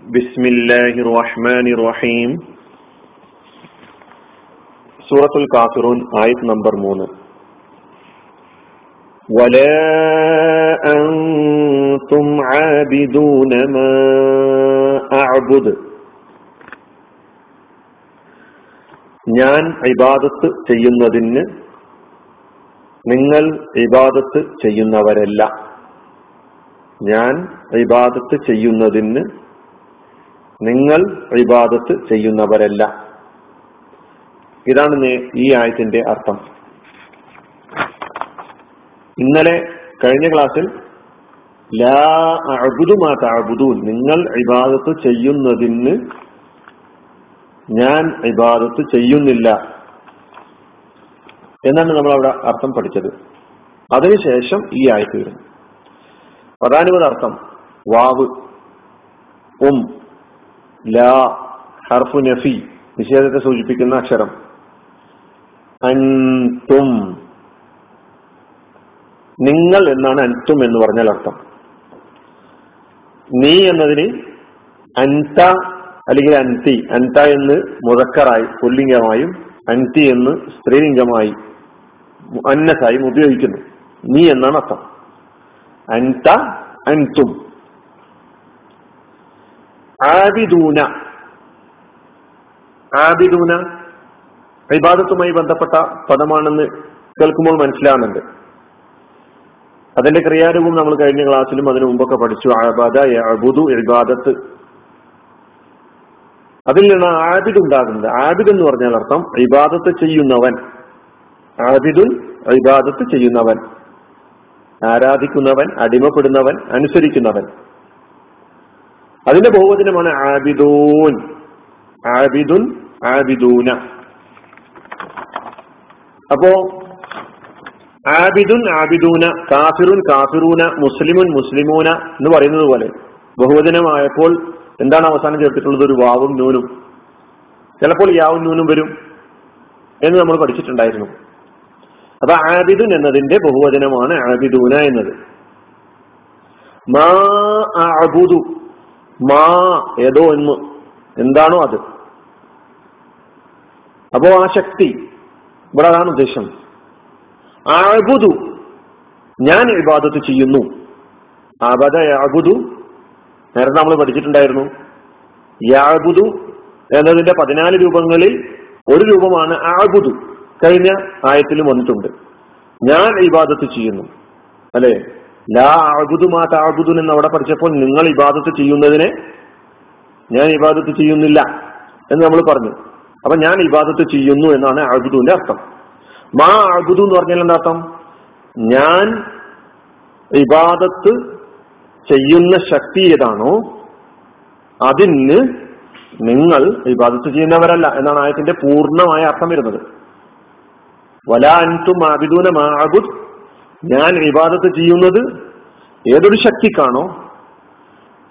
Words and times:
بسم 0.00 0.44
الله 0.46 0.94
الرحمن 1.00 1.66
الرحيم 1.68 2.30
സൂറത്തുൽ 5.00 5.46
കാഫിറൂൻ 5.54 5.98
ആയത് 6.20 6.42
നമ്പർ 6.50 6.74
മൂന്ന് 6.84 7.06
ولا 9.28 9.78
أنتم 10.92 12.26
عابدون 12.48 13.52
ما 13.74 13.92
أعبد 15.14 15.66
ഞാൻ 19.26 19.62
ഇബാദത്ത് 19.90 20.48
ചെയ്യുന്നതിന് 20.68 21.42
നിങ്ങൾ 23.04 23.44
ഇബാദത്ത് 23.84 24.40
ചെയ്യുന്നവരല്ല 24.62 25.40
ഞാൻ 27.00 27.32
ഇബാദത്ത് 27.80 28.36
ചെയ്യുന്നതിന് 28.46 29.22
നിങ്ങൾ 30.61 31.27
ഇബാദത്ത് 31.39 32.09
ചെയ്യുന്നവരല്ല. 32.09 33.11
ഇതാണ് 34.67 35.29
ഈ 35.35 35.53
ആയത്തിന്റെ 35.55 36.03
അർത്ഥം. 36.09 36.39
ഇന്നലെ 39.19 39.67
കഴിഞ്ഞ 40.03 40.33
ക്ലാസ്സിൽ 40.33 40.69
ലാ 41.81 42.37
അഴുതുമാ 42.49 43.13
താഴ്ബുദൂൻ 43.23 43.79
നിങ്ങൾ 43.85 44.37
ഇബാദത്ത് 44.37 45.03
ചെയ്യുന്നതിന് 45.03 46.09
ഞാൻ 47.71 48.25
ഇബാദത്ത് 48.25 48.95
ചെയ്യുന്നില്ല. 48.95 49.49
എന്നാണ് 51.65 51.89
നമ്മൾ 51.89 52.11
അവിടെ 52.11 52.27
അർത്ഥം 52.27 52.71
പഠിച്ചത്. 52.77 53.13
അതിനുശേഷം 53.93 54.69
ഈ 54.73 54.91
ആയത്ത് 54.91 55.17
വരുന്നു. 55.17 55.39
പ്രധാനപ്പെട്ട 56.61 57.03
അർത്ഥം 57.05 57.39
വാവ് 57.95 58.27
ഉം. 59.67 60.00
ലാ 60.87 61.27
ഹർഫു 61.91 62.17
നഫി 62.17 62.63
നിഷേധത്തെ 62.99 63.39
സൂചിപ്പിക്കുന്ന 63.39 63.95
അക്ഷരം. 63.95 64.31
അൻതും. 65.83 66.99
നിങ്ങൾ 69.41 69.89
എന്നാണ് 69.89 70.21
അൻതും 70.21 70.63
എന്ന് 70.63 70.79
പറഞ്ഞാൽ 70.79 71.09
അർത്ഥം. 71.09 71.39
നീ 73.33 73.69
എന്നതിന് 73.69 74.21
അൻത 74.99 75.41
അല്ലെങ്കിൽ 76.09 76.35
അൻതി 76.35 76.87
അൻത 76.91 77.19
എന്ന് 77.19 77.53
മുതക്കറായി 77.85 78.45
പുല്ലിംഗമായും 78.61 79.45
അൻതി 79.69 79.99
എന്ന് 79.99 80.31
സ്ത്രീലിംഗമായി 80.49 81.33
അന്നസായും 82.51 83.07
ഉപയോഗിക്കുന്നു. 83.07 83.57
നീ 84.05 84.29
എന്നാണ് 84.29 84.57
അർത്ഥം. 84.57 84.79
അൻത 85.93 86.29
അൻതും. 86.89 87.50
ആബിദൂന. 90.03 90.79
ആബിദൂന 92.99 93.77
വിവാദത്തുമായി 94.71 95.31
ബന്ധപ്പെട്ട 95.31 95.79
പദമാണെന്ന് 96.09 96.63
കേൾക്കുമ്പോൾ 97.21 97.65
മനസ്സിലാവുന്നുണ്ട്. 97.65 98.19
അതിന്റെ 99.97 100.19
ക്രിയാരൂപം 100.19 100.75
നമ്മൾ 100.75 100.95
കഴിഞ്ഞ 100.95 101.29
ക്ലാസ്സിലും 101.29 101.69
അതിനു 101.69 101.85
മുമ്പൊക്കെ 101.85 102.15
പഠിച്ചു. 102.15 102.47
ആബാദ 102.47 102.97
അബുദു 103.17 103.71
ഇബാദത്ത്. 103.71 104.51
അതിൽ 106.67 106.81
നിന്ന് 106.81 107.05
ആബിദ് 107.05 107.57
ഉണ്ടാകുന്നത്. 107.57 108.11
ആബിദ് 108.23 108.49
എന്ന് 108.49 108.63
പറഞ്ഞാൽ 108.63 108.95
അർത്ഥം 108.95 109.39
ഇബാദത്ത് 109.39 109.99
ചെയ്യുന്നവൻ. 109.99 110.53
ആബിദുൽ 111.69 112.33
ഇബാദത്ത് 112.53 113.11
ചെയ്യുന്നവൻ. 113.11 113.57
ആരാധിക്കുന്നവൻ 114.89 115.81
അടിമപ്പെടുന്നവൻ 115.81 116.71
അനുസരിക്കുന്നവൻ. 116.71 117.70
അതിന്റെ 119.27 119.49
ബഹുവചനമാണ് 119.49 120.09
ആബിദൂൻ. 120.09 121.35
ആബിദുൻ 122.17 122.81
ആബിദൂന. 123.07 123.69
അപ്പോ 126.31 126.81
ആബിദുൻ 128.21 128.79
ആബിദൂന 128.79 129.43
കാഫിറുൻ 129.51 130.01
കാഫിറൂന 130.11 130.79
മുസ്ലിമുൻ 130.79 131.31
മുസ്ലിമൂന 131.31 131.87
എന്ന് 131.89 132.37
പറയുന്നത് 132.37 132.65
പോലെ 132.65 132.89
ബഹുവചനമായപ്പോൾ 133.39 134.53
എന്താണ് 134.81 135.05
അവസാനം 135.05 135.39
ചേർത്തിട്ടുള്ളത്? 135.39 135.85
ഒരു 135.85 135.93
വാവും 135.93 136.37
നൂനും. 136.37 136.83
ചിലപ്പോൾ 137.83 138.15
യാവും 138.15 138.43
നൂനും 138.43 138.65
വരും 138.65 138.97
എന്ന് 140.03 140.19
നമ്മൾ 140.19 140.37
പഠിച്ചിട്ടുണ്ടായിരുന്നു. 140.37 141.05
അപ്പൊ 142.21 142.59
ആബിദുൻ 142.59 142.93
എന്നതിന്റെ 142.95 143.35
ബഹുവചനമാണ് 143.35 144.31
ആബിദൂന 144.31 144.73
എന്നത്. 144.75 145.13
മാ 146.89 148.60
മാ 149.23 149.95
ഏതോ 149.99 150.33
എന്ന്. 150.33 150.51
എന്താണോ 151.21 151.59
അത്. 151.59 151.75
അപ്പോ 154.15 154.43
ആ 154.43 154.47
ശക്തി. 154.55 155.09
ഇവിടെ 155.73 155.87
അതാണ് 155.87 156.09
ഉദ്ദേശം. 156.09 156.43
ആബുദു 157.71 158.59
ഞാൻ 159.41 159.77
ഇബാദത്ത് 159.77 160.25
ചെയ്യുന്നു. 160.25 160.73
അബദ 161.61 161.97
യാബുദു 161.97 162.51
നേരത്തെ 163.57 163.83
നമ്മൾ 163.83 163.95
പഠിച്ചിട്ടുണ്ടായിരുന്നു. 163.95 164.69
യാബുദു 165.71 166.53
എന്നതിന്റെ 166.97 167.33
പതിനാല് 167.41 167.83
രൂപങ്ങളിൽ 167.83 168.57
ഒരു 168.87 169.03
രൂപമാണ് 169.03 169.53
ആബുദു 169.53 170.35
കഴിഞ്ഞ 170.65 171.05
ആയത്തിലും 171.29 171.65
വന്നിട്ടുണ്ട്. 171.65 172.07
ഞാൻ 172.83 173.23
ഇബാദത്ത് 173.23 173.73
ചെയ്യുന്നു. 173.75 174.03
അല്ലെ? 174.75 175.20
ലാ 175.57 175.93
അഴുതു 175.97 176.45
താബുദു 176.53 176.99
എന്ന് 176.99 177.13
അവിടെ 177.13 177.27
പഠിച്ചപ്പോൾ 177.27 177.71
നിങ്ങൾ 177.71 178.07
ഇബാദത്ത് 178.07 178.57
ചെയ്യുന്നതിനെ 178.57 179.11
ഞാൻ 180.31 180.45
ഇബാദത്ത് 180.45 180.97
ചെയ്യുന്നില്ല 180.97 181.41
എന്ന് 182.11 182.25
നമ്മൾ 182.25 182.53
പറഞ്ഞു. 182.53 182.71
അപ്പൊ 183.25 183.35
ഞാൻ 183.35 183.61
ഇബാദത്ത് 183.61 184.11
ചെയ്യുന്നു 184.11 184.47
എന്നാണ് 184.47 184.79
അഴുതുവിന്റെ 184.79 185.33
അർത്ഥം. 185.33 185.55
മാ 186.41 186.63
അഴുതു 186.73 187.01
എന്ന് 187.01 187.15
പറഞ്ഞാൽ 187.19 187.41
എന്താ 187.41 187.53
അർത്ഥം? 187.53 187.93
ഞാൻ 188.57 189.23
ഇബാദത്ത് 190.35 191.31
ചെയ്യുന്ന 192.11 192.57
ശക്തി 192.57 193.11
ഏതാണോ 193.11 193.57
അതിന് 194.87 195.39
നിങ്ങൾ 196.21 196.83
ഇബാദത്ത് 196.87 197.33
ചെയ്യുന്നവരല്ല 197.33 197.87
എന്നാണ് 197.87 198.19
ആയത്തിന്റെ 198.19 198.51
പൂർണമായ 198.51 199.23
അർത്ഥം 199.23 199.49
വരുന്നത്. 199.49 199.81
വല 201.29 201.47
അൻതും 201.47 202.11
ആബിദൂന 202.11 202.49
ഞാൻ 203.85 204.15
വിവാദത്ത് 204.19 204.75
ചെയ്യുന്നത് 204.75 205.21
ഏതൊരു 206.15 206.35
ശക്തിക്കാണോ 206.35 207.31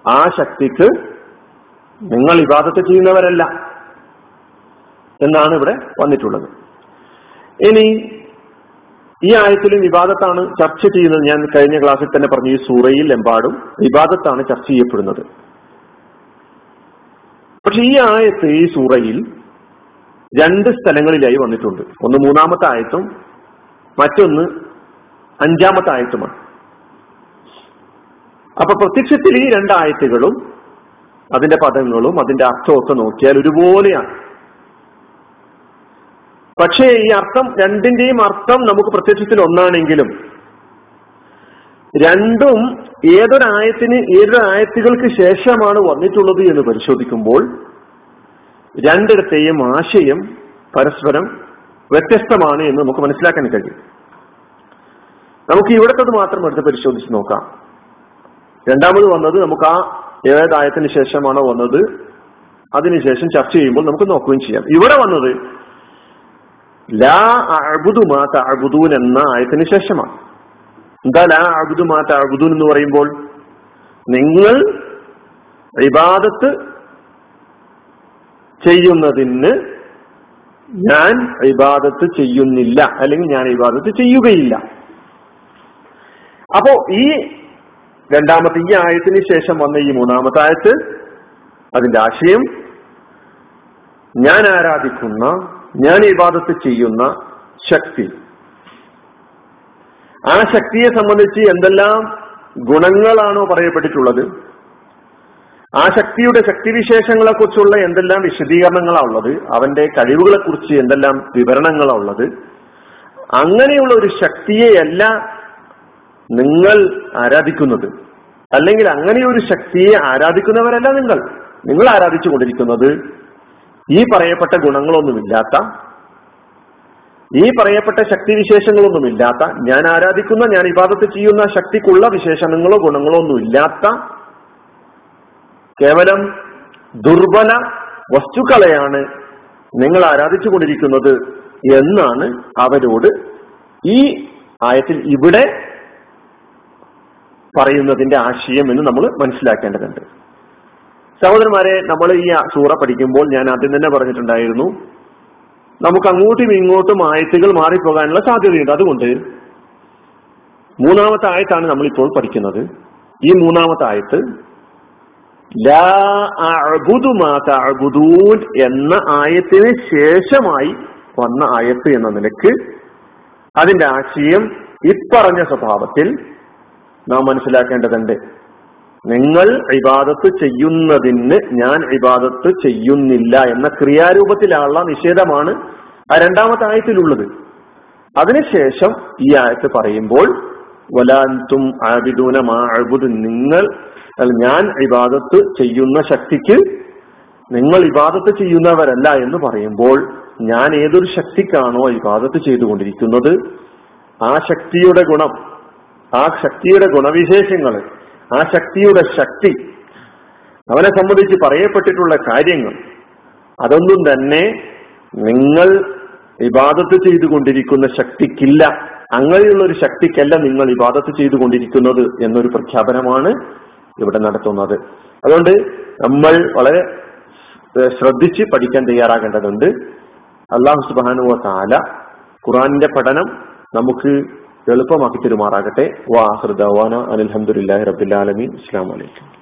ആ 0.09 0.31
ശക്തിക്ക് 0.37 0.89
നിങ്ങൾ 2.03 2.35
വിവാദത്ത് 2.35 2.81
ചെയ്യുന്നവരല്ല 2.81 3.43
എന്നാണ് 5.23 5.55
ഇവിടെ 5.55 5.75
വന്നിട്ടുള്ളത്. 6.01 6.49
ഇനി 7.69 8.11
ഈ 9.25 9.35
ആയത്തിലും 9.35 9.81
വിവാദത്താണ് 9.81 10.47
ചർച്ച 10.61 10.87
ചെയ്യുന്നത്. 10.87 11.29
ഞാൻ 11.29 11.47
കഴിഞ്ഞ 11.57 11.83
ക്ലാസ്സിൽ 11.83 12.07
തന്നെ 12.07 12.29
പറഞ്ഞു 12.29 12.51
ഈ 12.51 12.57
സൂറയിൽ 12.57 13.13
എമ്പാടും 13.13 13.53
വിവാദത്താണ് 13.81 14.49
ചർച്ച 14.49 14.69
ചെയ്യപ്പെടുന്നത്. 14.69 15.23
പക്ഷെ 17.67 17.83
ഈ 17.83 17.99
ആയത്ത് 17.99 18.47
ഈ 18.47 18.67
സൂറയിൽ 18.67 19.19
രണ്ട് 20.41 20.69
സ്ഥലങ്ങളിലായി 20.69 21.35
വന്നിട്ടുണ്ട്. 21.35 21.83
ഒന്ന് 21.83 22.27
മൂന്നാമത്തെ 22.27 22.73
ആയത്തും 22.73 23.03
മറ്റൊന്ന് 23.99 24.70
അഞ്ചാമത്തെ 25.43 25.91
ആയത്തുമാണ് 25.93 26.35
അപ്പൊ 28.61 28.73
പ്രത്യക്ഷത്തിൽ 28.83 29.35
ഈ 29.43 29.51
രണ്ടായത്തുകളും 29.51 30.35
അതിന്റെ 31.37 31.57
പദങ്ങളും 31.57 32.15
അതിന്റെ 32.21 32.45
അർത്ഥമൊക്കെ 32.45 32.95
നോക്കിയാൽ 32.95 33.39
ഒരുപോലെയാണ്. 33.39 34.31
പക്ഷേ 36.63 36.85
ഈ 36.85 37.09
അർത്ഥം 37.17 37.55
രണ്ടിന്റെയും 37.61 38.23
അർത്ഥം 38.23 38.61
നമുക്ക് 38.61 38.91
പ്രത്യക്ഷത്തിൽ 38.91 39.41
ഒന്നാണെങ്കിലും 39.41 40.11
രണ്ടും 42.05 42.61
ഏതൊരായത്തിന് 43.11 43.95
ഏതൊരായത്തുകൾക്ക് 43.95 45.09
ശേഷമാണ് 45.21 45.79
വന്നിട്ടുള്ളത് 45.79 46.43
എന്ന് 46.51 46.63
പരിശോധിക്കുമ്പോൾ 46.63 47.43
രണ്ടിടത്തെയും 48.89 49.77
ആശയം 49.77 50.21
പരസ്പരം 50.77 51.25
വ്യത്യസ്തമാണ് 51.93 52.63
എന്ന് 52.63 52.83
നമുക്ക് 52.83 53.01
മനസ്സിലാക്കാൻ 53.01 53.47
കഴിയും. 53.49 53.90
നമുക്ക് 55.51 55.73
ഇവിടത്തത് 55.73 56.17
മാത്രം 56.17 56.47
എടുത്ത് 56.47 56.63
പരിശോധിച്ച് 56.63 57.15
നോക്കാം. 57.15 57.61
രണ്ടാമത് 58.69 59.13
വന്നത് 59.13 59.43
നമുക്ക് 59.43 59.63
ആ 59.63 60.01
ഏതായത്തിന് 60.29 60.89
ശേഷമാണോ 60.89 61.49
വന്നത്? 61.51 62.11
അതിനുശേഷം 62.75 63.29
ചർച്ച 63.35 63.53
ചെയ്യുമ്പോൾ 63.53 63.81
നമുക്ക് 63.81 64.11
നോക്കുകയും 64.11 64.41
ചെയ്യാം. 64.41 64.65
ഇവിടെ 64.65 64.95
വന്നത് 64.95 65.61
ലാ 67.03 67.47
അഴുതു 67.51 68.01
മാ 68.13 68.25
തഅബുദൂൻ 68.37 68.95
എന്ന 68.95 69.19
ആയത്തിന് 69.19 69.65
ശേഷമാണ്. 69.65 70.13
എന്താ 71.07 71.25
ലാ 71.25 71.51
അഴുതു 71.51 71.83
മാ 71.83 72.03
തഅബുദൂൻ 72.11 72.53
എന്ന് 72.53 72.73
പറയുമ്പോൾ? 72.73 73.09
നിങ്ങൾ 74.11 74.81
ഇബാദത്ത് 75.85 76.71
ചെയ്യുന്നതിന് 78.69 79.53
ഞാൻ 80.71 81.45
ഇബാദത്ത് 81.45 82.17
ചെയ്യുന്നില്ല. 82.17 82.83
അല്ലെങ്കിൽ 82.83 83.29
ഞാൻ 83.37 83.49
ഇബാദത്ത് 83.49 83.97
ചെയ്യുകയില്ല. 83.97 84.80
അപ്പോ 86.57 86.87
ഈ 86.93 87.31
രണ്ടാമത്തെ 88.15 88.59
ഈ 88.59 88.75
ആയത്തിന് 88.75 89.21
ശേഷം 89.33 89.59
വന്ന 89.59 89.77
ഈ 89.77 89.91
മൂന്നാമത്തെ 89.91 90.41
ആയത്ത് 90.41 91.01
അതിന്റെ 91.77 91.99
ആശയം 92.01 92.41
ഞാൻ 94.17 94.59
ആരാധിക്കുന്ന 94.59 95.25
ഞാൻ 95.77 96.05
ഇബാദത്ത് 96.05 96.55
ചെയ്യുന്ന 96.65 97.15
ശക്തി. 97.71 98.11
ആ 100.29 100.41
ശക്തിയെ 100.41 100.85
സംബന്ധിച്ച് 100.85 101.41
എന്തെല്ലാം 101.41 102.19
ഗുണങ്ങളാണോ 102.59 103.45
പറയപ്പെട്ടിട്ടുള്ളത്? 103.45 104.51
ആ 105.77 105.85
ശക്തിയുടെ 105.85 106.39
ശക്തിവിശേഷങ്ങളെ 106.47 107.33
കുറിച്ചുള്ള 107.33 107.85
എന്തെല്ലാം 107.85 108.23
വിശദീകരണങ്ങളാ 108.23 109.01
ഉള്ളത്? 109.03 109.31
അവന്റെ 109.31 109.87
കഴിവുകളെ 109.87 110.39
കുറിച്ച് 110.39 110.75
എന്തെല്ലാം 110.75 111.33
വിവരണങ്ങളാ 111.37 111.95
ഉള്ളത്? 111.95 112.25
അങ്ങനെയുള്ള 113.35 113.95
ഒരു 113.95 114.09
ശക്തിയെയല്ല 114.25 115.31
നിങ്ങൾ 116.31 116.79
ആരാധിക്കുന്നത്. 117.17 117.87
അല്ലെങ്കിൽ 118.53 118.89
അങ്ങനെ 118.89 119.27
ഒരു 119.27 119.41
ശക്തിയെ 119.41 119.95
ആരാധിക്കുന്നവരല്ല 120.05 120.89
നിങ്ങൾ. 120.91 121.19
നിങ്ങൾ 121.67 121.87
ആരാധിച്ചു 121.89 122.29
കൊണ്ടിരിക്കുന്നത് 122.29 122.89
ഈ 123.89 124.05
പറയപ്പെട്ട 124.15 124.55
ഗുണങ്ങളൊന്നുമില്ലാത്ത 124.57 125.57
ഈ 127.31 127.51
പറയപ്പെട്ട 127.61 127.99
ശക്തി 128.09 128.33
വിശേഷങ്ങളൊന്നുമില്ലാത്ത 128.35 129.43
ഞാൻ 129.61 129.89
ആരാധിക്കുന്ന 129.89 130.45
ഞാൻ 130.57 130.67
ഇബാദത്ത് 130.67 131.05
ചെയ്യുന്ന 131.05 131.43
ശക്തിക്കുള്ള 131.43 132.07
വിശേഷണങ്ങളോ 132.09 132.77
ഗുണങ്ങളോ 132.77 133.19
ഒന്നുമില്ലാത്ത 133.19 133.87
കേവലം 135.79 136.21
ദുർബല 136.95 137.51
വസ്തുക്കളെയാണ് 138.17 139.01
നിങ്ങൾ 139.75 140.05
ആരാധിച്ചു 140.05 140.49
കൊണ്ടിരിക്കുന്നത് 140.49 141.13
എന്നാണ് 141.75 142.27
അവരോട് 142.61 143.09
ഈ 143.85 143.99
ആയത്തിൽ 144.63 144.97
ഇവിടെ 145.07 145.70
പറയുന്നതിന്റെ 147.59 148.17
ആശയം 148.17 148.71
എന്ന് 148.71 148.83
നമ്മൾ 148.83 149.07
മനസ്സിലാക്കേണ്ടതുണ്ട്. 149.23 150.01
സഹോദരന്മാരെ 151.25 151.81
നമ്മൾ 151.81 152.13
ഈ 152.13 152.27
സൂറ 152.55 152.73
പഠിക്കുമ്പോൾ 152.83 153.35
ഞാൻ 153.35 153.51
ആദ്യം 153.51 153.77
തന്നെ 153.77 153.91
പറഞ്ഞിട്ടുണ്ടായിരുന്നു 153.97 154.65
നമുക്ക് 155.83 156.09
അങ്ങോട്ടും 156.09 156.53
ഇങ്ങോട്ടും 156.53 157.05
ആയത്തുകൾ 157.05 157.53
മാറിപ്പോകാനുള്ള 157.53 158.21
സാധ്യതയുണ്ട്. 158.21 158.73
അതുകൊണ്ട് 158.73 159.41
മൂന്നാമത്തെ 160.83 161.35
ആയത്താണ് 161.35 161.67
നമ്മൾ 161.67 161.87
ഇപ്പോൾ 161.87 162.09
പഠിക്കുന്നത്. 162.17 162.61
ഈ 163.25 163.33
മൂന്നാമത്തെ 163.39 163.85
ആയത്ത് 163.89 164.21
എന്ന 168.63 168.95
ആയത്തിന് 169.11 169.71
ശേഷമായി 169.95 170.73
വന്ന 171.21 171.45
ആയത്ത് 171.57 171.89
എന്ന 171.95 172.09
നിലയ്ക്ക് 172.09 172.53
അതിന്റെ 173.59 173.87
ആശയം 173.87 174.43
ഇപ്പറഞ്ഞ 174.85 175.45
സ്വഭാവത്തിൽ 175.45 176.17
നാം 177.11 177.25
മനസ്സിലാക്കേണ്ടതുണ്ട്. 177.25 178.13
നിങ്ങൾ 179.07 179.47
ഇബാദത്ത് 179.75 180.29
ചെയ്യുന്നതിന് 180.41 181.39
ഞാൻ 181.53 181.95
ഇബാദത്ത് 181.95 182.51
ചെയ്യുന്നില്ല 182.63 183.37
എന്ന 183.37 183.69
ക്രിയാരൂപത്തിലുള്ള 183.69 184.83
നിഷേധമാണ് 184.83 185.51
ആ 186.13 186.19
രണ്ടാമത്തെ 186.19 186.65
ആയത്തിലുള്ളത്. 186.65 187.25
അതിനുശേഷം 188.19 188.95
ഈ 189.21 189.37
ആയത്ത് 189.37 189.71
പറയുമ്പോൾ 189.77 190.29
വലാന്തും 190.95 191.73
ആബിദൂന 191.89 192.41
മാ 192.41 192.59
അഴുബുദ് 192.77 193.03
നിങ്ങൾ 193.03 193.65
ഞാൻ 194.43 194.83
ഇബാദത്ത് 194.83 195.39
ചെയ്യുന്ന 195.63 196.03
ശക്തിക്ക് 196.09 196.57
നിങ്ങൾ 197.53 197.85
ഇബാദത്ത് 197.87 198.39
ചെയ്യുന്നവരല്ല 198.39 199.09
എന്ന് 199.25 199.39
പറയുമ്പോൾ 199.39 199.99
ഞാൻ 200.41 200.75
ഏതൊരു 200.75 201.07
ശക്തിക്കാണോ 201.17 201.91
ഇബാദത്ത് 201.91 202.39
ചെയ്തുകൊണ്ടിരിക്കുന്നത്? 202.45 203.33
ആ 204.25 204.35
ശക്തിയുടെ 204.49 205.03
ഗുണം 205.11 205.50
ആ 206.19 206.23
ശക്തിയുടെ 206.43 206.87
ഗുണവിശേഷങ്ങൾ 206.95 207.75
ആ 208.37 208.39
ശക്തിയുടെ 208.55 209.03
ശക്തി 209.19 209.53
അവനെ 210.69 210.91
സംബന്ധിച്ച് 210.99 211.37
പറയപ്പെട്ടിട്ടുള്ള 211.45 212.15
കാര്യങ്ങൾ 212.29 212.75
അതൊന്നും 213.59 214.01
തന്നെ 214.09 214.43
നിങ്ങൾ 215.29 215.69
ഇബാദത്ത് 216.49 216.97
ചെയ്തുകൊണ്ടിരിക്കുന്ന 217.07 217.87
ശക്തിക്കില്ല. 217.97 218.63
അങ്ങനെയുള്ള 219.17 219.63
ഒരു 219.65 219.75
ശക്തിക്കല്ല 219.81 220.35
നിങ്ങൾ 220.47 220.67
ഇബാദത്ത് 220.75 221.13
ചെയ്തുകൊണ്ടിരിക്കുന്നത് 221.17 222.03
എന്നൊരു 222.25 222.49
പ്രഖ്യാപനമാണ് 222.49 223.31
ഇവിടെ 223.99 224.19
നടത്തുന്നത്. 224.27 224.77
അതുകൊണ്ട് 225.25 225.53
നമ്മൾ 226.05 226.35
വളരെ 226.59 226.83
ശ്രദ്ധിച്ച് 227.99 228.43
പഠിക്കാൻ 228.53 228.85
തയ്യാറാകേണ്ടതുണ്ട്. 228.91 229.67
അള്ളാഹു 230.51 230.83
സുബാനുവ 230.89 231.35
താല 231.47 231.75
ഖുറാനിന്റെ 232.45 232.89
പഠനം 232.97 233.27
നമുക്ക് 233.77 234.13
എളുപ്പമാക്കി 234.73 235.19
തരുമാറാകട്ടെ. 235.25 235.91
വാഹൃദാന 236.15 236.95
അനിൽഹമുല്ലാഹി 237.13 237.85
റബുല്ലാലമീൻ 237.85 238.51
അസ്സാം 238.55 238.89
വലൈക്കും 238.89 239.40